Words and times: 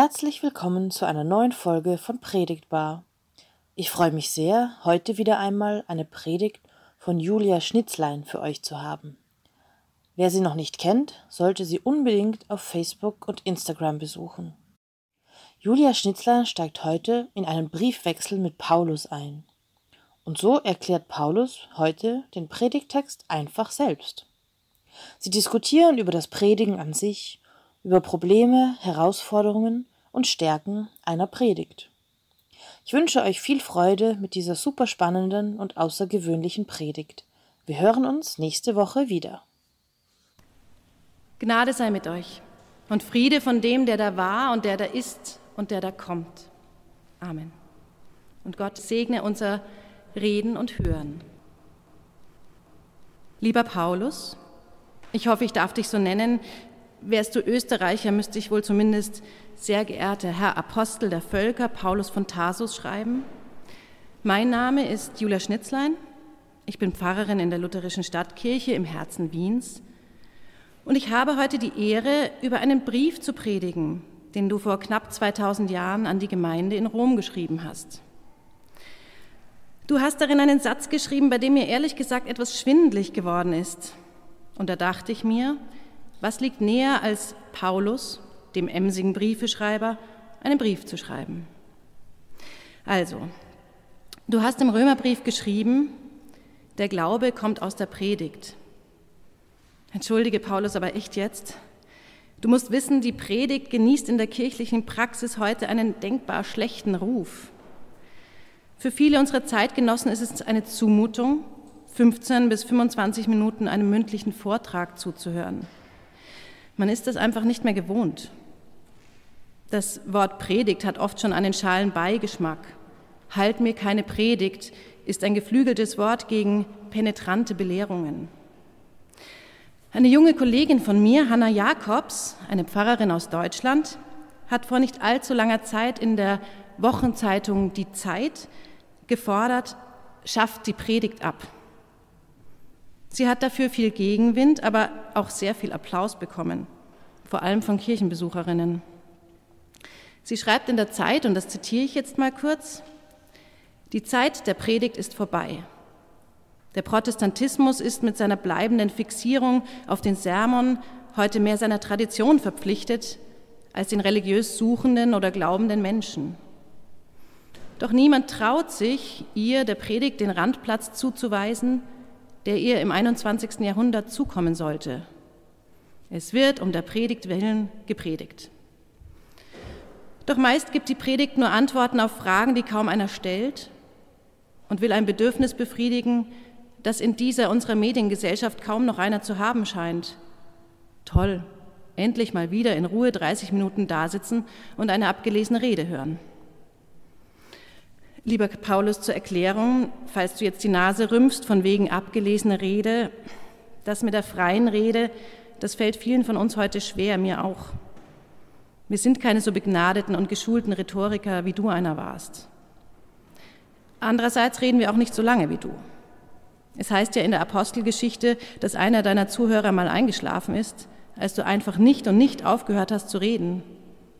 Herzlich 0.00 0.44
willkommen 0.44 0.92
zu 0.92 1.06
einer 1.06 1.24
neuen 1.24 1.50
Folge 1.50 1.98
von 1.98 2.20
Predigtbar. 2.20 3.02
Ich 3.74 3.90
freue 3.90 4.12
mich 4.12 4.30
sehr, 4.30 4.76
heute 4.84 5.18
wieder 5.18 5.40
einmal 5.40 5.82
eine 5.88 6.04
Predigt 6.04 6.60
von 6.98 7.18
Julia 7.18 7.60
Schnitzlein 7.60 8.22
für 8.22 8.38
euch 8.38 8.62
zu 8.62 8.80
haben. 8.80 9.18
Wer 10.14 10.30
sie 10.30 10.40
noch 10.40 10.54
nicht 10.54 10.78
kennt, 10.78 11.26
sollte 11.28 11.64
sie 11.64 11.80
unbedingt 11.80 12.48
auf 12.48 12.60
Facebook 12.60 13.26
und 13.26 13.40
Instagram 13.42 13.98
besuchen. 13.98 14.54
Julia 15.58 15.92
Schnitzlein 15.92 16.46
steigt 16.46 16.84
heute 16.84 17.26
in 17.34 17.44
einen 17.44 17.68
Briefwechsel 17.68 18.38
mit 18.38 18.56
Paulus 18.56 19.06
ein. 19.06 19.42
Und 20.22 20.38
so 20.38 20.60
erklärt 20.60 21.08
Paulus 21.08 21.66
heute 21.76 22.22
den 22.36 22.46
Predigtext 22.46 23.24
einfach 23.26 23.72
selbst. 23.72 24.26
Sie 25.18 25.30
diskutieren 25.30 25.98
über 25.98 26.12
das 26.12 26.28
Predigen 26.28 26.78
an 26.78 26.92
sich 26.92 27.40
über 27.84 28.00
Probleme, 28.00 28.76
Herausforderungen 28.80 29.86
und 30.12 30.26
Stärken 30.26 30.88
einer 31.04 31.26
Predigt. 31.26 31.90
Ich 32.84 32.92
wünsche 32.92 33.22
euch 33.22 33.40
viel 33.40 33.60
Freude 33.60 34.16
mit 34.20 34.34
dieser 34.34 34.54
super 34.54 34.86
spannenden 34.86 35.58
und 35.58 35.76
außergewöhnlichen 35.76 36.66
Predigt. 36.66 37.24
Wir 37.66 37.80
hören 37.80 38.06
uns 38.06 38.38
nächste 38.38 38.74
Woche 38.74 39.08
wieder. 39.08 39.42
Gnade 41.38 41.72
sei 41.72 41.90
mit 41.90 42.06
euch 42.06 42.42
und 42.88 43.02
Friede 43.02 43.40
von 43.40 43.60
dem, 43.60 43.86
der 43.86 43.96
da 43.96 44.16
war 44.16 44.52
und 44.52 44.64
der 44.64 44.76
da 44.76 44.84
ist 44.84 45.38
und 45.56 45.70
der 45.70 45.80
da 45.80 45.90
kommt. 45.90 46.48
Amen. 47.20 47.52
Und 48.44 48.56
Gott 48.56 48.78
segne 48.78 49.22
unser 49.22 49.60
Reden 50.16 50.56
und 50.56 50.78
Hören. 50.78 51.20
Lieber 53.40 53.62
Paulus, 53.62 54.36
ich 55.12 55.28
hoffe, 55.28 55.44
ich 55.44 55.52
darf 55.52 55.72
dich 55.72 55.88
so 55.88 55.98
nennen, 55.98 56.40
Wärst 57.00 57.36
du 57.36 57.40
Österreicher, 57.40 58.10
müsste 58.10 58.40
ich 58.40 58.50
wohl 58.50 58.64
zumindest 58.64 59.22
sehr 59.54 59.84
geehrter 59.84 60.30
Herr 60.30 60.56
Apostel 60.56 61.10
der 61.10 61.20
Völker 61.20 61.68
Paulus 61.68 62.10
von 62.10 62.26
Tarsus 62.26 62.74
schreiben. 62.74 63.22
Mein 64.24 64.50
Name 64.50 64.88
ist 64.88 65.20
Julia 65.20 65.38
Schnitzlein. 65.38 65.94
Ich 66.66 66.80
bin 66.80 66.92
Pfarrerin 66.92 67.38
in 67.38 67.50
der 67.50 67.60
Lutherischen 67.60 68.02
Stadtkirche 68.02 68.72
im 68.72 68.84
Herzen 68.84 69.32
Wiens. 69.32 69.80
Und 70.84 70.96
ich 70.96 71.10
habe 71.10 71.36
heute 71.36 71.58
die 71.58 71.90
Ehre, 71.90 72.32
über 72.42 72.58
einen 72.58 72.84
Brief 72.84 73.20
zu 73.20 73.32
predigen, 73.32 74.02
den 74.34 74.48
du 74.48 74.58
vor 74.58 74.80
knapp 74.80 75.12
2000 75.12 75.70
Jahren 75.70 76.04
an 76.04 76.18
die 76.18 76.28
Gemeinde 76.28 76.74
in 76.74 76.86
Rom 76.86 77.14
geschrieben 77.14 77.62
hast. 77.62 78.02
Du 79.86 80.00
hast 80.00 80.20
darin 80.20 80.40
einen 80.40 80.58
Satz 80.58 80.88
geschrieben, 80.88 81.30
bei 81.30 81.38
dem 81.38 81.54
mir 81.54 81.68
ehrlich 81.68 81.94
gesagt 81.94 82.28
etwas 82.28 82.60
schwindlig 82.60 83.12
geworden 83.12 83.52
ist. 83.52 83.94
Und 84.56 84.68
da 84.68 84.74
dachte 84.74 85.12
ich 85.12 85.22
mir, 85.22 85.56
was 86.20 86.40
liegt 86.40 86.60
näher 86.60 87.02
als 87.02 87.34
Paulus, 87.52 88.20
dem 88.54 88.68
emsigen 88.68 89.12
Briefeschreiber, 89.12 89.98
einen 90.42 90.58
Brief 90.58 90.86
zu 90.86 90.96
schreiben? 90.96 91.46
Also, 92.84 93.20
du 94.26 94.42
hast 94.42 94.60
im 94.60 94.70
Römerbrief 94.70 95.24
geschrieben, 95.24 95.90
der 96.78 96.88
Glaube 96.88 97.32
kommt 97.32 97.60
aus 97.62 97.76
der 97.76 97.86
Predigt. 97.86 98.54
Entschuldige, 99.92 100.40
Paulus, 100.40 100.76
aber 100.76 100.94
echt 100.94 101.16
jetzt? 101.16 101.56
Du 102.40 102.48
musst 102.48 102.70
wissen, 102.70 103.00
die 103.00 103.12
Predigt 103.12 103.70
genießt 103.70 104.08
in 104.08 104.16
der 104.16 104.28
kirchlichen 104.28 104.86
Praxis 104.86 105.38
heute 105.38 105.68
einen 105.68 105.98
denkbar 106.00 106.44
schlechten 106.44 106.94
Ruf. 106.94 107.50
Für 108.76 108.92
viele 108.92 109.18
unserer 109.18 109.44
Zeitgenossen 109.44 110.10
ist 110.12 110.20
es 110.20 110.40
eine 110.42 110.62
Zumutung, 110.62 111.42
15 111.94 112.48
bis 112.48 112.62
25 112.62 113.26
Minuten 113.26 113.66
einem 113.66 113.90
mündlichen 113.90 114.32
Vortrag 114.32 115.00
zuzuhören. 115.00 115.66
Man 116.78 116.88
ist 116.88 117.08
das 117.08 117.16
einfach 117.16 117.42
nicht 117.42 117.64
mehr 117.64 117.74
gewohnt. 117.74 118.30
Das 119.70 120.00
Wort 120.06 120.38
Predigt 120.38 120.84
hat 120.84 120.96
oft 120.96 121.20
schon 121.20 121.32
einen 121.32 121.52
schalen 121.52 121.90
Beigeschmack. 121.90 122.58
Halt 123.30 123.58
mir 123.58 123.74
keine 123.74 124.04
Predigt 124.04 124.72
ist 125.04 125.24
ein 125.24 125.34
geflügeltes 125.34 125.98
Wort 125.98 126.28
gegen 126.28 126.66
penetrante 126.90 127.56
Belehrungen. 127.56 128.28
Eine 129.92 130.06
junge 130.06 130.34
Kollegin 130.34 130.78
von 130.78 131.02
mir, 131.02 131.28
Hanna 131.28 131.48
Jakobs, 131.48 132.36
eine 132.48 132.64
Pfarrerin 132.64 133.10
aus 133.10 133.28
Deutschland, 133.28 133.98
hat 134.46 134.64
vor 134.64 134.78
nicht 134.78 135.02
allzu 135.02 135.34
langer 135.34 135.62
Zeit 135.62 135.98
in 135.98 136.16
der 136.16 136.40
Wochenzeitung 136.78 137.72
Die 137.72 137.90
Zeit 137.90 138.48
gefordert, 139.08 139.76
schafft 140.24 140.68
die 140.68 140.72
Predigt 140.72 141.24
ab. 141.24 141.42
Sie 143.10 143.28
hat 143.28 143.42
dafür 143.42 143.70
viel 143.70 143.90
Gegenwind, 143.90 144.62
aber 144.62 144.90
auch 145.14 145.30
sehr 145.30 145.54
viel 145.54 145.72
Applaus 145.72 146.18
bekommen, 146.18 146.66
vor 147.24 147.42
allem 147.42 147.62
von 147.62 147.78
Kirchenbesucherinnen. 147.78 148.82
Sie 150.22 150.36
schreibt 150.36 150.68
in 150.68 150.76
der 150.76 150.90
Zeit, 150.90 151.24
und 151.24 151.34
das 151.34 151.48
zitiere 151.48 151.84
ich 151.84 151.94
jetzt 151.94 152.18
mal 152.18 152.30
kurz, 152.30 152.82
die 153.92 154.02
Zeit 154.02 154.46
der 154.46 154.54
Predigt 154.54 154.98
ist 154.98 155.14
vorbei. 155.14 155.62
Der 156.74 156.82
Protestantismus 156.82 157.80
ist 157.80 158.02
mit 158.02 158.18
seiner 158.18 158.36
bleibenden 158.36 158.90
Fixierung 158.90 159.62
auf 159.86 160.02
den 160.02 160.14
Sermon 160.14 160.78
heute 161.16 161.40
mehr 161.40 161.56
seiner 161.56 161.80
Tradition 161.80 162.38
verpflichtet 162.38 163.18
als 163.72 163.88
den 163.88 164.00
religiös 164.00 164.58
suchenden 164.58 165.14
oder 165.14 165.30
glaubenden 165.30 165.80
Menschen. 165.80 166.36
Doch 167.78 167.92
niemand 167.92 168.28
traut 168.28 168.70
sich, 168.70 169.24
ihr 169.34 169.64
der 169.64 169.76
Predigt 169.76 170.20
den 170.20 170.30
Randplatz 170.30 170.92
zuzuweisen, 170.92 171.82
der 172.48 172.56
ihr 172.56 172.80
im 172.80 172.90
21. 172.90 173.60
Jahrhundert 173.60 174.10
zukommen 174.10 174.54
sollte. 174.54 175.02
Es 176.08 176.32
wird 176.32 176.60
um 176.60 176.72
der 176.72 176.80
Predigt 176.80 177.28
willen 177.28 177.68
gepredigt. 177.84 178.50
Doch 180.24 180.38
meist 180.38 180.72
gibt 180.72 180.88
die 180.88 180.94
Predigt 180.94 181.36
nur 181.36 181.50
Antworten 181.50 182.00
auf 182.00 182.12
Fragen, 182.12 182.54
die 182.54 182.62
kaum 182.62 182.88
einer 182.88 183.08
stellt 183.08 183.68
und 184.70 184.80
will 184.80 184.92
ein 184.92 185.04
Bedürfnis 185.04 185.52
befriedigen, 185.52 186.24
das 186.82 187.02
in 187.02 187.16
dieser 187.16 187.50
unserer 187.50 187.74
Mediengesellschaft 187.74 188.62
kaum 188.62 188.86
noch 188.86 188.96
einer 188.96 189.20
zu 189.20 189.36
haben 189.36 189.66
scheint. 189.66 190.16
Toll, 191.04 191.44
endlich 191.96 192.32
mal 192.32 192.50
wieder 192.50 192.74
in 192.76 192.86
Ruhe 192.86 193.12
30 193.12 193.52
Minuten 193.52 193.86
dasitzen 193.86 194.46
und 194.78 194.90
eine 194.90 195.08
abgelesene 195.08 195.60
Rede 195.60 195.86
hören. 195.86 196.18
Lieber 198.24 198.48
Paulus, 198.48 199.00
zur 199.00 199.14
Erklärung, 199.14 199.92
falls 200.06 200.34
du 200.36 200.44
jetzt 200.44 200.64
die 200.64 200.68
Nase 200.68 201.10
rümpfst 201.10 201.44
von 201.44 201.62
wegen 201.62 201.90
abgelesener 201.90 202.60
Rede, 202.60 203.10
das 203.84 204.02
mit 204.02 204.14
der 204.14 204.22
freien 204.22 204.68
Rede, 204.68 205.10
das 205.60 205.74
fällt 205.74 205.96
vielen 205.96 206.24
von 206.24 206.36
uns 206.36 206.56
heute 206.56 206.80
schwer, 206.80 207.18
mir 207.18 207.44
auch. 207.44 207.72
Wir 208.88 208.98
sind 208.98 209.20
keine 209.20 209.40
so 209.40 209.52
begnadeten 209.52 210.14
und 210.14 210.28
geschulten 210.28 210.72
Rhetoriker, 210.72 211.44
wie 211.44 211.52
du 211.52 211.68
einer 211.68 211.96
warst. 211.96 212.48
Andererseits 214.00 214.60
reden 214.62 214.78
wir 214.78 214.90
auch 214.90 214.96
nicht 214.96 215.14
so 215.14 215.22
lange 215.22 215.50
wie 215.50 215.56
du. 215.56 215.70
Es 216.76 216.90
heißt 216.90 217.16
ja 217.16 217.22
in 217.22 217.32
der 217.32 217.40
Apostelgeschichte, 217.40 218.38
dass 218.60 218.76
einer 218.76 219.02
deiner 219.02 219.28
Zuhörer 219.28 219.72
mal 219.72 219.88
eingeschlafen 219.88 220.54
ist, 220.54 220.88
als 221.16 221.34
du 221.34 221.44
einfach 221.44 221.76
nicht 221.76 222.06
und 222.06 222.16
nicht 222.16 222.46
aufgehört 222.46 222.92
hast 222.92 223.10
zu 223.10 223.18
reden. 223.18 223.62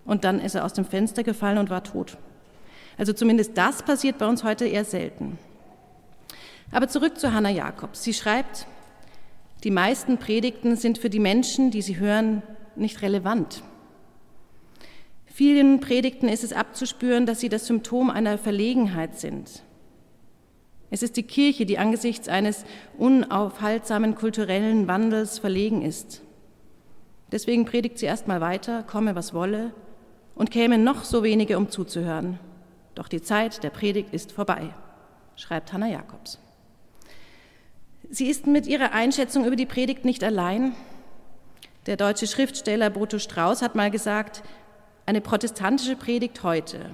Und 0.05 0.25
dann 0.25 0.41
ist 0.41 0.55
er 0.55 0.65
aus 0.65 0.73
dem 0.73 0.85
Fenster 0.85 1.23
gefallen 1.23 1.59
und 1.59 1.71
war 1.71 1.85
tot. 1.85 2.17
Also 2.99 3.13
zumindest 3.13 3.57
das 3.57 3.83
passiert 3.83 4.19
bei 4.19 4.27
uns 4.27 4.45
heute 4.45 4.67
eher 4.67 4.85
selten. 4.85 5.39
Aber 6.71 6.89
zurück 6.89 7.19
zu 7.19 7.33
Hannah 7.33 7.49
Jakobs. 7.51 8.03
Sie 8.03 8.13
schreibt, 8.13 8.67
die 9.65 9.71
meisten 9.71 10.19
Predigten 10.19 10.77
sind 10.77 10.99
für 10.99 11.09
die 11.09 11.21
Menschen, 11.21 11.71
die 11.71 11.83
sie 11.83 11.99
hören, 11.99 12.43
nicht 12.77 13.03
relevant. 13.03 13.63
Vielen 15.27 15.81
Predigten 15.81 16.29
ist 16.29 16.45
es 16.45 16.53
abzuspüren, 16.53 17.25
dass 17.25 17.41
sie 17.41 17.49
das 17.49 17.67
Symptom 17.67 18.11
einer 18.11 18.39
Verlegenheit 18.39 19.19
sind. 19.19 19.63
Es 20.91 21.03
ist 21.03 21.17
die 21.17 21.23
Kirche, 21.23 21.67
die 21.67 21.79
angesichts 21.79 22.29
eines 22.29 22.65
unaufhaltsamen 22.97 24.15
kulturellen 24.15 24.89
Wandels 24.89 25.39
verlegen 25.39 25.83
ist. 25.83 26.23
Deswegen 27.31 27.67
predigt 27.67 27.99
sie 27.99 28.07
erstmal 28.07 28.41
weiter, 28.41 28.83
komme 28.83 29.15
was 29.15 29.35
wolle, 29.35 29.73
und 30.35 30.51
kämen 30.51 30.83
noch 30.83 31.05
so 31.05 31.23
wenige, 31.23 31.59
um 31.59 31.69
zuzuhören. 31.69 32.39
Doch 32.99 33.07
die 33.07 33.23
Zeit 33.23 33.63
der 33.63 33.71
Predigt 33.71 34.13
ist 34.13 34.33
vorbei, 34.33 34.75
schreibt 35.37 35.73
Hannah 35.73 35.87
Jakobs. 35.87 36.41
Sie 38.11 38.27
ist 38.27 38.49
mit 38.49 38.67
ihrer 38.67 38.91
Einschätzung 38.91 39.45
über 39.45 39.55
die 39.55 39.67
Predigt 39.67 40.05
nicht 40.05 40.25
allein. 40.25 40.73
Der 41.87 41.97
deutsche 41.97 42.27
Schriftsteller 42.27 42.91
Brutto 42.91 43.21
Strauß 43.21 43.63
hat 43.63 43.77
mal 43.77 43.93
gesagt, 43.93 44.43
eine 45.07 45.21
protestantische 45.21 45.95
Predigt 45.95 46.43
heute, 46.43 46.91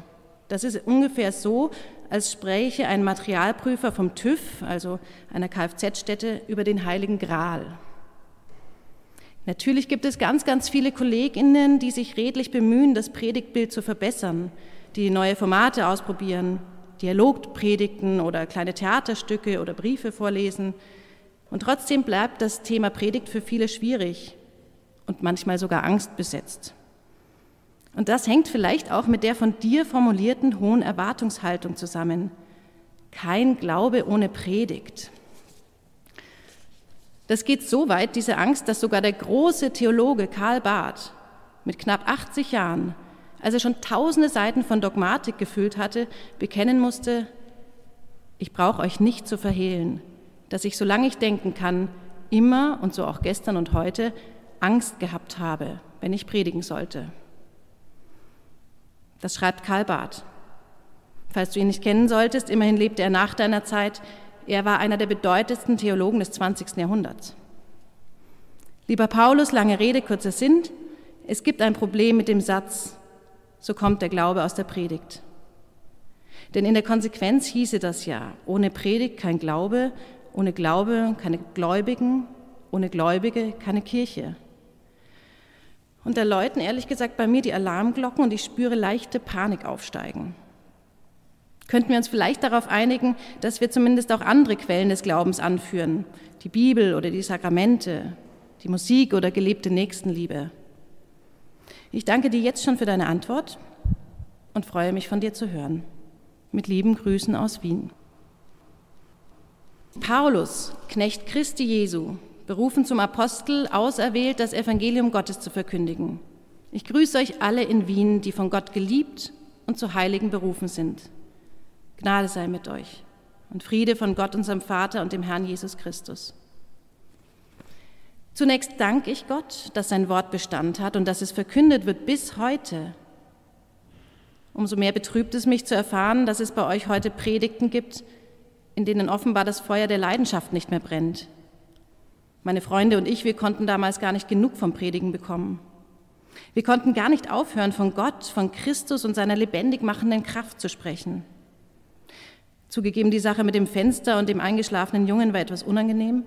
das 0.48 0.62
ist 0.62 0.86
ungefähr 0.86 1.32
so, 1.32 1.70
als 2.10 2.32
spräche 2.32 2.86
ein 2.86 3.02
Materialprüfer 3.02 3.90
vom 3.90 4.14
TÜV, 4.14 4.62
also 4.62 4.98
einer 5.32 5.48
Kfz-Stätte, 5.48 6.42
über 6.48 6.64
den 6.64 6.84
heiligen 6.84 7.18
Gral. 7.18 7.78
Natürlich 9.46 9.88
gibt 9.88 10.04
es 10.04 10.18
ganz, 10.18 10.44
ganz 10.44 10.68
viele 10.68 10.92
Kolleginnen, 10.92 11.78
die 11.78 11.90
sich 11.90 12.18
redlich 12.18 12.50
bemühen, 12.50 12.92
das 12.92 13.08
Predigtbild 13.08 13.72
zu 13.72 13.80
verbessern, 13.80 14.52
die 14.96 15.10
neue 15.10 15.36
Formate 15.36 15.86
ausprobieren, 15.88 16.60
Dialogpredigten 17.02 18.20
oder 18.20 18.46
kleine 18.46 18.74
Theaterstücke 18.74 19.60
oder 19.60 19.74
Briefe 19.74 20.12
vorlesen. 20.12 20.74
Und 21.50 21.60
trotzdem 21.60 22.02
bleibt 22.04 22.40
das 22.40 22.62
Thema 22.62 22.90
Predigt 22.90 23.28
für 23.28 23.40
viele 23.40 23.68
schwierig 23.68 24.36
und 25.06 25.22
manchmal 25.22 25.58
sogar 25.58 25.84
angstbesetzt. 25.84 26.74
Und 27.96 28.08
das 28.08 28.26
hängt 28.26 28.48
vielleicht 28.48 28.90
auch 28.90 29.06
mit 29.06 29.22
der 29.22 29.34
von 29.34 29.58
dir 29.58 29.86
formulierten 29.86 30.58
hohen 30.60 30.82
Erwartungshaltung 30.82 31.76
zusammen. 31.76 32.30
Kein 33.10 33.56
Glaube 33.58 34.08
ohne 34.08 34.28
Predigt. 34.28 35.10
Das 37.26 37.44
geht 37.44 37.62
so 37.62 37.88
weit, 37.88 38.16
diese 38.16 38.36
Angst, 38.36 38.68
dass 38.68 38.80
sogar 38.80 39.00
der 39.00 39.12
große 39.12 39.70
Theologe 39.70 40.26
Karl 40.26 40.60
Barth 40.60 41.12
mit 41.64 41.78
knapp 41.78 42.08
80 42.08 42.52
Jahren, 42.52 42.94
als 43.44 43.52
er 43.52 43.60
schon 43.60 43.82
tausende 43.82 44.30
Seiten 44.30 44.64
von 44.64 44.80
Dogmatik 44.80 45.36
gefüllt 45.36 45.76
hatte, 45.76 46.08
bekennen 46.38 46.80
musste, 46.80 47.26
ich 48.38 48.54
brauche 48.54 48.80
euch 48.80 49.00
nicht 49.00 49.28
zu 49.28 49.36
verhehlen, 49.36 50.00
dass 50.48 50.64
ich, 50.64 50.78
solange 50.78 51.06
ich 51.06 51.18
denken 51.18 51.52
kann, 51.52 51.88
immer 52.30 52.78
und 52.80 52.94
so 52.94 53.04
auch 53.04 53.20
gestern 53.20 53.58
und 53.58 53.74
heute 53.74 54.14
Angst 54.60 54.98
gehabt 54.98 55.38
habe, 55.38 55.78
wenn 56.00 56.14
ich 56.14 56.26
predigen 56.26 56.62
sollte. 56.62 57.12
Das 59.20 59.34
schreibt 59.34 59.62
Karl 59.62 59.84
Barth. 59.84 60.24
Falls 61.28 61.50
du 61.50 61.60
ihn 61.60 61.66
nicht 61.66 61.82
kennen 61.82 62.08
solltest, 62.08 62.48
immerhin 62.48 62.78
lebte 62.78 63.02
er 63.02 63.10
nach 63.10 63.34
deiner 63.34 63.62
Zeit. 63.64 64.00
Er 64.46 64.64
war 64.64 64.78
einer 64.78 64.96
der 64.96 65.06
bedeutendsten 65.06 65.76
Theologen 65.76 66.18
des 66.18 66.30
20. 66.30 66.78
Jahrhunderts. 66.78 67.36
Lieber 68.88 69.06
Paulus, 69.06 69.52
lange 69.52 69.78
Rede, 69.78 70.00
kurzer 70.00 70.32
Sinn. 70.32 70.62
Es 71.26 71.42
gibt 71.42 71.60
ein 71.60 71.74
Problem 71.74 72.16
mit 72.16 72.28
dem 72.28 72.40
Satz, 72.40 72.96
so 73.64 73.72
kommt 73.72 74.02
der 74.02 74.10
Glaube 74.10 74.44
aus 74.44 74.52
der 74.52 74.64
Predigt. 74.64 75.22
Denn 76.54 76.66
in 76.66 76.74
der 76.74 76.82
Konsequenz 76.82 77.46
hieße 77.46 77.78
das 77.78 78.04
ja, 78.04 78.34
ohne 78.44 78.68
Predigt 78.68 79.16
kein 79.16 79.38
Glaube, 79.38 79.90
ohne 80.34 80.52
Glaube 80.52 81.16
keine 81.18 81.38
Gläubigen, 81.54 82.26
ohne 82.72 82.90
Gläubige 82.90 83.52
keine 83.52 83.80
Kirche. 83.80 84.36
Und 86.04 86.18
da 86.18 86.24
läuten 86.24 86.60
ehrlich 86.60 86.88
gesagt 86.88 87.16
bei 87.16 87.26
mir 87.26 87.40
die 87.40 87.54
Alarmglocken 87.54 88.22
und 88.22 88.34
ich 88.34 88.44
spüre 88.44 88.74
leichte 88.74 89.18
Panik 89.18 89.64
aufsteigen. 89.64 90.34
Könnten 91.66 91.88
wir 91.88 91.96
uns 91.96 92.08
vielleicht 92.08 92.42
darauf 92.42 92.68
einigen, 92.68 93.16
dass 93.40 93.62
wir 93.62 93.70
zumindest 93.70 94.12
auch 94.12 94.20
andere 94.20 94.56
Quellen 94.56 94.90
des 94.90 95.00
Glaubens 95.00 95.40
anführen, 95.40 96.04
die 96.42 96.50
Bibel 96.50 96.94
oder 96.94 97.10
die 97.10 97.22
Sakramente, 97.22 98.14
die 98.62 98.68
Musik 98.68 99.14
oder 99.14 99.30
gelebte 99.30 99.70
Nächstenliebe? 99.70 100.50
Ich 101.94 102.04
danke 102.04 102.28
dir 102.28 102.40
jetzt 102.40 102.64
schon 102.64 102.76
für 102.76 102.86
deine 102.86 103.06
Antwort 103.06 103.56
und 104.52 104.66
freue 104.66 104.92
mich 104.92 105.06
von 105.06 105.20
dir 105.20 105.32
zu 105.32 105.50
hören. 105.50 105.84
Mit 106.50 106.66
lieben 106.66 106.96
Grüßen 106.96 107.36
aus 107.36 107.62
Wien. 107.62 107.90
Paulus, 110.00 110.72
Knecht 110.88 111.26
Christi 111.26 111.62
Jesu, 111.62 112.16
berufen 112.48 112.84
zum 112.84 112.98
Apostel, 112.98 113.68
auserwählt, 113.68 114.40
das 114.40 114.52
Evangelium 114.52 115.12
Gottes 115.12 115.38
zu 115.38 115.50
verkündigen. 115.50 116.18
Ich 116.72 116.84
grüße 116.84 117.16
euch 117.16 117.40
alle 117.40 117.62
in 117.62 117.86
Wien, 117.86 118.20
die 118.20 118.32
von 118.32 118.50
Gott 118.50 118.72
geliebt 118.72 119.32
und 119.68 119.78
zu 119.78 119.94
Heiligen 119.94 120.30
berufen 120.30 120.66
sind. 120.66 121.10
Gnade 121.98 122.26
sei 122.26 122.48
mit 122.48 122.66
euch 122.66 123.04
und 123.50 123.62
Friede 123.62 123.94
von 123.94 124.16
Gott, 124.16 124.34
unserem 124.34 124.62
Vater 124.62 125.00
und 125.00 125.12
dem 125.12 125.22
Herrn 125.22 125.46
Jesus 125.46 125.76
Christus. 125.76 126.34
Zunächst 128.34 128.72
danke 128.78 129.12
ich 129.12 129.28
Gott, 129.28 129.70
dass 129.74 129.88
sein 129.88 130.08
Wort 130.08 130.32
Bestand 130.32 130.80
hat 130.80 130.96
und 130.96 131.06
dass 131.06 131.22
es 131.22 131.30
verkündet 131.30 131.86
wird 131.86 132.04
bis 132.04 132.36
heute. 132.36 132.94
Umso 134.52 134.76
mehr 134.76 134.92
betrübt 134.92 135.34
es 135.34 135.46
mich 135.46 135.64
zu 135.64 135.76
erfahren, 135.76 136.26
dass 136.26 136.40
es 136.40 136.52
bei 136.52 136.66
euch 136.66 136.88
heute 136.88 137.10
Predigten 137.10 137.70
gibt, 137.70 138.04
in 138.74 138.84
denen 138.84 139.08
offenbar 139.08 139.44
das 139.44 139.60
Feuer 139.60 139.86
der 139.86 139.98
Leidenschaft 139.98 140.52
nicht 140.52 140.70
mehr 140.70 140.80
brennt, 140.80 141.28
meine 142.42 142.60
Freunde 142.60 142.98
und 142.98 143.08
ich, 143.08 143.24
wir 143.24 143.34
konnten 143.34 143.66
damals 143.66 144.00
gar 144.00 144.12
nicht 144.12 144.28
genug 144.28 144.56
vom 144.56 144.74
Predigen 144.74 145.12
bekommen. 145.12 145.60
Wir 146.52 146.62
konnten 146.62 146.92
gar 146.92 147.08
nicht 147.08 147.30
aufhören, 147.30 147.72
von 147.72 147.94
Gott, 147.94 148.24
von 148.24 148.52
Christus 148.52 149.06
und 149.06 149.14
seiner 149.14 149.34
lebendig 149.34 149.80
machenden 149.80 150.22
Kraft 150.22 150.60
zu 150.60 150.68
sprechen. 150.68 151.24
Zugegeben, 152.68 153.10
die 153.10 153.18
Sache 153.18 153.44
mit 153.44 153.54
dem 153.54 153.66
Fenster 153.66 154.18
und 154.18 154.28
dem 154.28 154.40
eingeschlafenen 154.40 155.06
Jungen 155.06 155.32
war 155.32 155.40
etwas 155.40 155.62
unangenehm, 155.62 156.24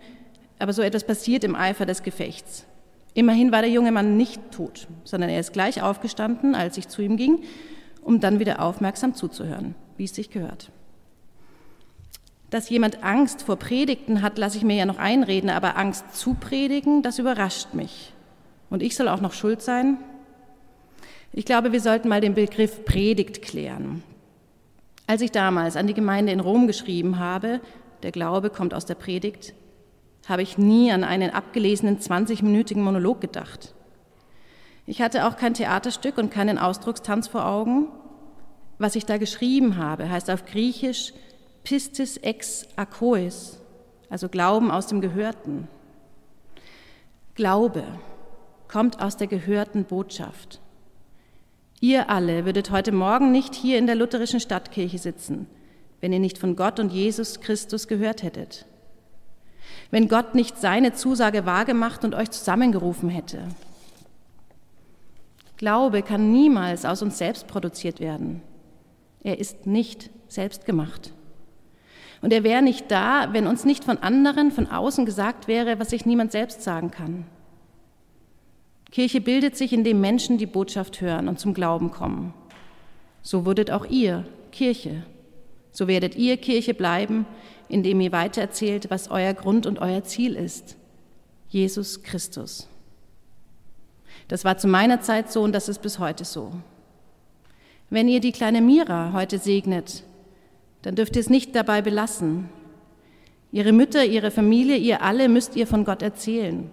aber 0.59 0.73
so 0.73 0.81
etwas 0.81 1.05
passiert 1.05 1.43
im 1.43 1.55
Eifer 1.55 1.85
des 1.85 2.03
Gefechts. 2.03 2.65
Immerhin 3.13 3.51
war 3.51 3.61
der 3.61 3.71
junge 3.71 3.91
Mann 3.91 4.17
nicht 4.17 4.51
tot, 4.51 4.87
sondern 5.03 5.29
er 5.29 5.39
ist 5.39 5.53
gleich 5.53 5.81
aufgestanden, 5.81 6.55
als 6.55 6.77
ich 6.77 6.87
zu 6.87 7.01
ihm 7.01 7.17
ging, 7.17 7.43
um 8.03 8.19
dann 8.19 8.39
wieder 8.39 8.61
aufmerksam 8.61 9.15
zuzuhören, 9.15 9.75
wie 9.97 10.03
es 10.03 10.15
sich 10.15 10.29
gehört. 10.29 10.71
Dass 12.49 12.69
jemand 12.69 13.03
Angst 13.03 13.41
vor 13.41 13.57
Predigten 13.57 14.21
hat, 14.21 14.37
lasse 14.37 14.57
ich 14.57 14.63
mir 14.63 14.75
ja 14.75 14.85
noch 14.85 14.99
einreden, 14.99 15.49
aber 15.49 15.77
Angst 15.77 16.15
zu 16.15 16.35
predigen, 16.35 17.01
das 17.01 17.19
überrascht 17.19 17.73
mich. 17.73 18.13
Und 18.69 18.83
ich 18.83 18.95
soll 18.95 19.07
auch 19.09 19.21
noch 19.21 19.33
schuld 19.33 19.61
sein? 19.61 19.97
Ich 21.33 21.45
glaube, 21.45 21.71
wir 21.71 21.81
sollten 21.81 22.07
mal 22.07 22.21
den 22.21 22.35
Begriff 22.35 22.85
Predigt 22.85 23.41
klären. 23.41 24.03
Als 25.07 25.21
ich 25.21 25.31
damals 25.31 25.75
an 25.75 25.87
die 25.87 25.93
Gemeinde 25.93 26.31
in 26.31 26.39
Rom 26.39 26.67
geschrieben 26.67 27.19
habe, 27.19 27.61
der 28.03 28.11
Glaube 28.11 28.49
kommt 28.49 28.73
aus 28.73 28.85
der 28.85 28.95
Predigt, 28.95 29.53
habe 30.27 30.41
ich 30.41 30.57
nie 30.57 30.91
an 30.91 31.03
einen 31.03 31.31
abgelesenen 31.31 31.99
20-minütigen 31.99 32.81
Monolog 32.81 33.21
gedacht. 33.21 33.73
Ich 34.85 35.01
hatte 35.01 35.27
auch 35.27 35.37
kein 35.37 35.53
Theaterstück 35.53 36.17
und 36.17 36.31
keinen 36.31 36.57
Ausdruckstanz 36.57 37.27
vor 37.27 37.45
Augen. 37.45 37.87
Was 38.77 38.95
ich 38.95 39.05
da 39.05 39.17
geschrieben 39.17 39.77
habe, 39.77 40.09
heißt 40.09 40.29
auf 40.29 40.45
Griechisch 40.45 41.13
Pistis 41.63 42.17
ex 42.17 42.67
akois, 42.75 43.59
also 44.09 44.29
Glauben 44.29 44.71
aus 44.71 44.87
dem 44.87 45.01
Gehörten. 45.01 45.67
Glaube 47.35 47.83
kommt 48.67 49.01
aus 49.01 49.17
der 49.17 49.27
gehörten 49.27 49.85
Botschaft. 49.85 50.61
Ihr 51.79 52.09
alle 52.09 52.45
würdet 52.45 52.71
heute 52.71 52.91
Morgen 52.91 53.31
nicht 53.31 53.55
hier 53.55 53.77
in 53.77 53.85
der 53.85 53.95
lutherischen 53.95 54.39
Stadtkirche 54.39 54.97
sitzen, 54.97 55.47
wenn 56.01 56.13
ihr 56.13 56.19
nicht 56.19 56.37
von 56.37 56.55
Gott 56.55 56.79
und 56.79 56.91
Jesus 56.91 57.39
Christus 57.39 57.87
gehört 57.87 58.23
hättet. 58.23 58.65
Wenn 59.91 60.07
Gott 60.07 60.35
nicht 60.35 60.57
seine 60.57 60.93
Zusage 60.93 61.45
wahrgemacht 61.45 62.03
und 62.03 62.15
euch 62.15 62.31
zusammengerufen 62.31 63.09
hätte. 63.09 63.43
Glaube 65.57 66.03
kann 66.03 66.31
niemals 66.31 66.85
aus 66.85 67.01
uns 67.01 67.17
selbst 67.17 67.47
produziert 67.47 67.99
werden. 67.99 68.41
Er 69.23 69.39
ist 69.39 69.65
nicht 69.65 70.09
selbst 70.27 70.65
gemacht. 70.65 71.13
Und 72.21 72.33
er 72.33 72.43
wäre 72.43 72.61
nicht 72.61 72.89
da, 72.89 73.29
wenn 73.33 73.47
uns 73.47 73.65
nicht 73.65 73.83
von 73.83 73.97
anderen, 73.97 74.51
von 74.51 74.67
außen 74.67 75.05
gesagt 75.05 75.47
wäre, 75.47 75.79
was 75.79 75.89
sich 75.91 76.05
niemand 76.05 76.31
selbst 76.31 76.61
sagen 76.63 76.91
kann. 76.91 77.25
Kirche 78.91 79.21
bildet 79.21 79.55
sich, 79.55 79.73
indem 79.73 79.99
Menschen 79.99 80.37
die 80.37 80.45
Botschaft 80.45 81.01
hören 81.01 81.27
und 81.27 81.39
zum 81.39 81.53
Glauben 81.53 81.91
kommen. 81.91 82.33
So 83.21 83.45
wurdet 83.45 83.71
auch 83.71 83.85
ihr 83.85 84.25
Kirche. 84.51 85.03
So 85.71 85.87
werdet 85.87 86.15
ihr 86.15 86.37
Kirche 86.37 86.73
bleiben, 86.73 87.25
indem 87.69 88.01
ihr 88.01 88.11
weitererzählt, 88.11 88.89
was 88.89 89.09
euer 89.09 89.33
Grund 89.33 89.65
und 89.65 89.79
euer 89.79 90.03
Ziel 90.03 90.35
ist. 90.35 90.77
Jesus 91.49 92.03
Christus. 92.03 92.67
Das 94.27 94.43
war 94.43 94.57
zu 94.57 94.67
meiner 94.67 95.01
Zeit 95.01 95.31
so 95.31 95.41
und 95.41 95.53
das 95.53 95.69
ist 95.69 95.81
bis 95.81 95.99
heute 95.99 96.25
so. 96.25 96.51
Wenn 97.89 98.07
ihr 98.07 98.19
die 98.19 98.33
kleine 98.33 98.61
Mira 98.61 99.13
heute 99.13 99.37
segnet, 99.37 100.03
dann 100.81 100.95
dürft 100.95 101.15
ihr 101.15 101.21
es 101.21 101.29
nicht 101.29 101.55
dabei 101.55 101.81
belassen. 101.81 102.49
Ihre 103.51 103.71
Mütter, 103.71 104.03
ihre 104.03 104.31
Familie, 104.31 104.75
ihr 104.75 105.01
alle 105.01 105.29
müsst 105.29 105.55
ihr 105.55 105.67
von 105.67 105.85
Gott 105.85 106.01
erzählen. 106.01 106.69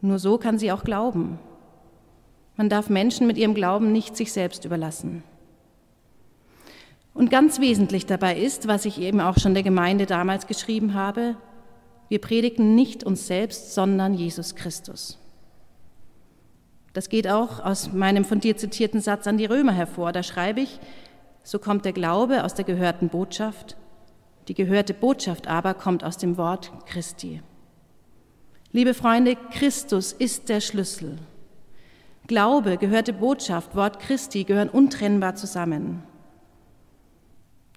Nur 0.00 0.18
so 0.18 0.36
kann 0.38 0.58
sie 0.58 0.70
auch 0.70 0.84
glauben. 0.84 1.38
Man 2.56 2.68
darf 2.68 2.90
Menschen 2.90 3.26
mit 3.26 3.38
ihrem 3.38 3.54
Glauben 3.54 3.92
nicht 3.92 4.16
sich 4.16 4.32
selbst 4.32 4.64
überlassen. 4.64 5.22
Und 7.14 7.30
ganz 7.30 7.60
wesentlich 7.60 8.06
dabei 8.06 8.38
ist, 8.38 8.68
was 8.68 8.84
ich 8.84 9.00
eben 9.00 9.20
auch 9.20 9.38
schon 9.38 9.54
der 9.54 9.62
Gemeinde 9.62 10.06
damals 10.06 10.46
geschrieben 10.46 10.94
habe, 10.94 11.36
wir 12.08 12.20
predigen 12.20 12.74
nicht 12.74 13.04
uns 13.04 13.26
selbst, 13.26 13.74
sondern 13.74 14.14
Jesus 14.14 14.54
Christus. 14.54 15.18
Das 16.92 17.08
geht 17.08 17.28
auch 17.28 17.64
aus 17.64 17.92
meinem 17.92 18.24
von 18.24 18.40
dir 18.40 18.56
zitierten 18.56 19.00
Satz 19.00 19.26
an 19.26 19.36
die 19.36 19.44
Römer 19.44 19.72
hervor. 19.72 20.12
Da 20.12 20.22
schreibe 20.22 20.60
ich, 20.60 20.80
so 21.42 21.58
kommt 21.58 21.84
der 21.84 21.92
Glaube 21.92 22.44
aus 22.44 22.54
der 22.54 22.64
gehörten 22.64 23.08
Botschaft, 23.08 23.76
die 24.48 24.54
gehörte 24.54 24.94
Botschaft 24.94 25.46
aber 25.46 25.74
kommt 25.74 26.02
aus 26.02 26.16
dem 26.16 26.38
Wort 26.38 26.72
Christi. 26.86 27.42
Liebe 28.72 28.94
Freunde, 28.94 29.36
Christus 29.52 30.12
ist 30.12 30.48
der 30.48 30.60
Schlüssel. 30.60 31.18
Glaube, 32.26 32.76
gehörte 32.76 33.12
Botschaft, 33.12 33.74
Wort 33.74 34.00
Christi 34.00 34.44
gehören 34.44 34.68
untrennbar 34.68 35.34
zusammen. 35.36 36.02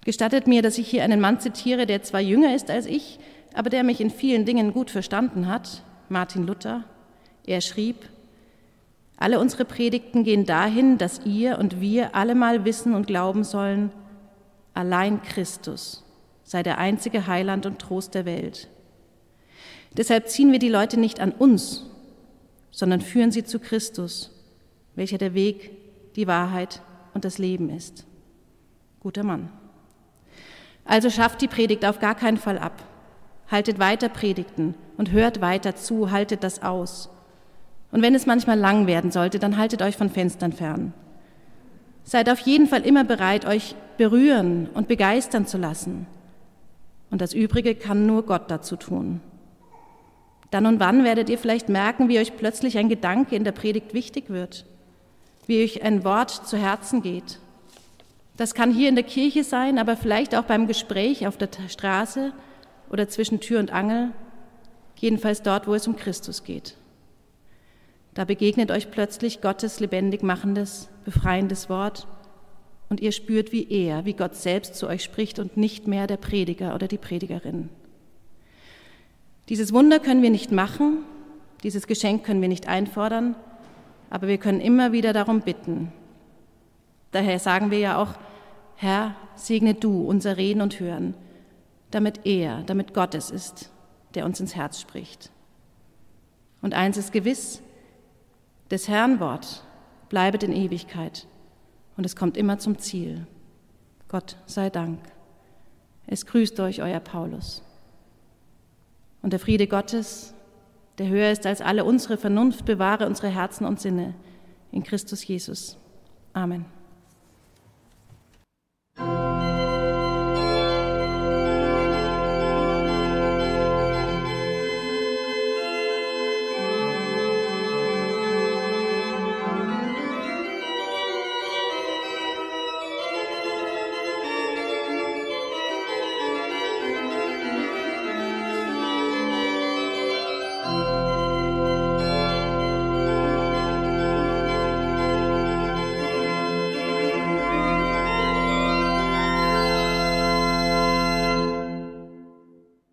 Gestattet 0.04 0.46
mir, 0.46 0.62
dass 0.62 0.78
ich 0.78 0.88
hier 0.88 1.04
einen 1.04 1.20
Mann 1.20 1.40
zitiere, 1.40 1.86
der 1.86 2.02
zwar 2.02 2.20
jünger 2.20 2.54
ist 2.54 2.70
als 2.70 2.86
ich, 2.86 3.18
aber 3.54 3.70
der 3.70 3.84
mich 3.84 4.00
in 4.00 4.10
vielen 4.10 4.44
Dingen 4.44 4.72
gut 4.72 4.90
verstanden 4.90 5.46
hat, 5.46 5.82
Martin 6.08 6.46
Luther. 6.46 6.84
Er 7.46 7.60
schrieb, 7.60 7.96
alle 9.16 9.38
unsere 9.38 9.64
Predigten 9.64 10.24
gehen 10.24 10.46
dahin, 10.46 10.98
dass 10.98 11.24
ihr 11.24 11.58
und 11.58 11.80
wir 11.80 12.14
allemal 12.14 12.64
wissen 12.64 12.94
und 12.94 13.06
glauben 13.06 13.44
sollen, 13.44 13.92
allein 14.74 15.22
Christus 15.22 16.02
sei 16.44 16.62
der 16.62 16.78
einzige 16.78 17.26
Heiland 17.26 17.64
und 17.66 17.78
Trost 17.78 18.14
der 18.14 18.24
Welt. 18.24 18.68
Deshalb 19.96 20.28
ziehen 20.28 20.52
wir 20.52 20.58
die 20.58 20.68
Leute 20.68 20.98
nicht 20.98 21.20
an 21.20 21.32
uns, 21.32 21.86
sondern 22.70 23.00
führen 23.00 23.30
sie 23.30 23.44
zu 23.44 23.58
Christus, 23.58 24.30
welcher 24.94 25.18
der 25.18 25.34
Weg, 25.34 25.70
die 26.16 26.26
Wahrheit 26.26 26.82
und 27.14 27.24
das 27.24 27.38
Leben 27.38 27.70
ist. 27.70 28.04
Guter 29.00 29.24
Mann. 29.24 29.50
Also 30.92 31.08
schafft 31.08 31.40
die 31.40 31.48
Predigt 31.48 31.86
auf 31.86 32.00
gar 32.00 32.14
keinen 32.14 32.36
Fall 32.36 32.58
ab. 32.58 32.82
Haltet 33.50 33.78
weiter 33.78 34.10
Predigten 34.10 34.74
und 34.98 35.10
hört 35.10 35.40
weiter 35.40 35.74
zu, 35.74 36.10
haltet 36.10 36.44
das 36.44 36.62
aus. 36.62 37.08
Und 37.90 38.02
wenn 38.02 38.14
es 38.14 38.26
manchmal 38.26 38.58
lang 38.58 38.86
werden 38.86 39.10
sollte, 39.10 39.38
dann 39.38 39.56
haltet 39.56 39.80
euch 39.80 39.96
von 39.96 40.10
Fenstern 40.10 40.52
fern. 40.52 40.92
Seid 42.04 42.28
auf 42.28 42.40
jeden 42.40 42.66
Fall 42.66 42.82
immer 42.82 43.04
bereit, 43.04 43.46
euch 43.46 43.74
berühren 43.96 44.68
und 44.74 44.86
begeistern 44.86 45.46
zu 45.46 45.56
lassen. 45.56 46.06
Und 47.10 47.22
das 47.22 47.32
Übrige 47.32 47.74
kann 47.74 48.04
nur 48.04 48.26
Gott 48.26 48.50
dazu 48.50 48.76
tun. 48.76 49.22
Dann 50.50 50.66
und 50.66 50.78
wann 50.78 51.04
werdet 51.04 51.30
ihr 51.30 51.38
vielleicht 51.38 51.70
merken, 51.70 52.10
wie 52.10 52.18
euch 52.18 52.36
plötzlich 52.36 52.76
ein 52.76 52.90
Gedanke 52.90 53.34
in 53.34 53.44
der 53.44 53.52
Predigt 53.52 53.94
wichtig 53.94 54.28
wird, 54.28 54.66
wie 55.46 55.64
euch 55.64 55.82
ein 55.82 56.04
Wort 56.04 56.46
zu 56.46 56.58
Herzen 56.58 57.00
geht. 57.00 57.38
Das 58.36 58.54
kann 58.54 58.72
hier 58.72 58.88
in 58.88 58.94
der 58.94 59.04
Kirche 59.04 59.44
sein, 59.44 59.78
aber 59.78 59.96
vielleicht 59.96 60.34
auch 60.34 60.44
beim 60.44 60.66
Gespräch 60.66 61.26
auf 61.26 61.36
der 61.36 61.48
Straße 61.68 62.32
oder 62.90 63.08
zwischen 63.08 63.40
Tür 63.40 63.60
und 63.60 63.72
Angel, 63.72 64.12
jedenfalls 64.96 65.42
dort, 65.42 65.66
wo 65.66 65.74
es 65.74 65.86
um 65.86 65.96
Christus 65.96 66.44
geht. 66.44 66.76
Da 68.14 68.24
begegnet 68.24 68.70
euch 68.70 68.90
plötzlich 68.90 69.40
Gottes 69.40 69.80
lebendig 69.80 70.22
machendes, 70.22 70.88
befreiendes 71.04 71.68
Wort 71.68 72.06
und 72.88 73.00
ihr 73.00 73.12
spürt, 73.12 73.52
wie 73.52 73.66
er, 73.70 74.04
wie 74.04 74.12
Gott 74.12 74.34
selbst 74.34 74.74
zu 74.74 74.86
euch 74.86 75.02
spricht 75.02 75.38
und 75.38 75.56
nicht 75.56 75.86
mehr 75.86 76.06
der 76.06 76.18
Prediger 76.18 76.74
oder 76.74 76.88
die 76.88 76.98
Predigerin. 76.98 77.70
Dieses 79.48 79.72
Wunder 79.72 79.98
können 79.98 80.22
wir 80.22 80.30
nicht 80.30 80.52
machen, 80.52 80.98
dieses 81.62 81.86
Geschenk 81.86 82.24
können 82.24 82.42
wir 82.42 82.48
nicht 82.48 82.68
einfordern, 82.68 83.34
aber 84.10 84.28
wir 84.28 84.38
können 84.38 84.60
immer 84.60 84.92
wieder 84.92 85.12
darum 85.12 85.40
bitten. 85.40 85.92
Daher 87.12 87.38
sagen 87.38 87.70
wir 87.70 87.78
ja 87.78 87.98
auch, 87.98 88.14
Herr, 88.76 89.14
segne 89.36 89.74
du 89.74 90.04
unser 90.04 90.36
Reden 90.36 90.60
und 90.60 90.80
Hören, 90.80 91.14
damit 91.90 92.26
er, 92.26 92.62
damit 92.62 92.94
Gott 92.94 93.14
es 93.14 93.30
ist, 93.30 93.70
der 94.14 94.24
uns 94.24 94.40
ins 94.40 94.56
Herz 94.56 94.80
spricht. 94.80 95.30
Und 96.62 96.74
eins 96.74 96.96
ist 96.96 97.12
gewiss, 97.12 97.62
des 98.70 98.88
Herrn 98.88 99.20
Wort 99.20 99.64
bleibet 100.08 100.42
in 100.42 100.52
Ewigkeit 100.52 101.26
und 101.96 102.06
es 102.06 102.16
kommt 102.16 102.36
immer 102.36 102.58
zum 102.58 102.78
Ziel. 102.78 103.26
Gott 104.08 104.36
sei 104.46 104.70
Dank. 104.70 104.98
Es 106.06 106.26
grüßt 106.26 106.58
euch 106.60 106.82
euer 106.82 107.00
Paulus. 107.00 107.62
Und 109.22 109.32
der 109.32 109.40
Friede 109.40 109.66
Gottes, 109.66 110.34
der 110.98 111.08
höher 111.08 111.30
ist 111.30 111.46
als 111.46 111.60
alle 111.60 111.84
unsere 111.84 112.16
Vernunft, 112.16 112.64
bewahre 112.64 113.06
unsere 113.06 113.28
Herzen 113.28 113.64
und 113.66 113.80
Sinne 113.80 114.14
in 114.70 114.82
Christus 114.82 115.26
Jesus. 115.26 115.78
Amen. 116.32 116.64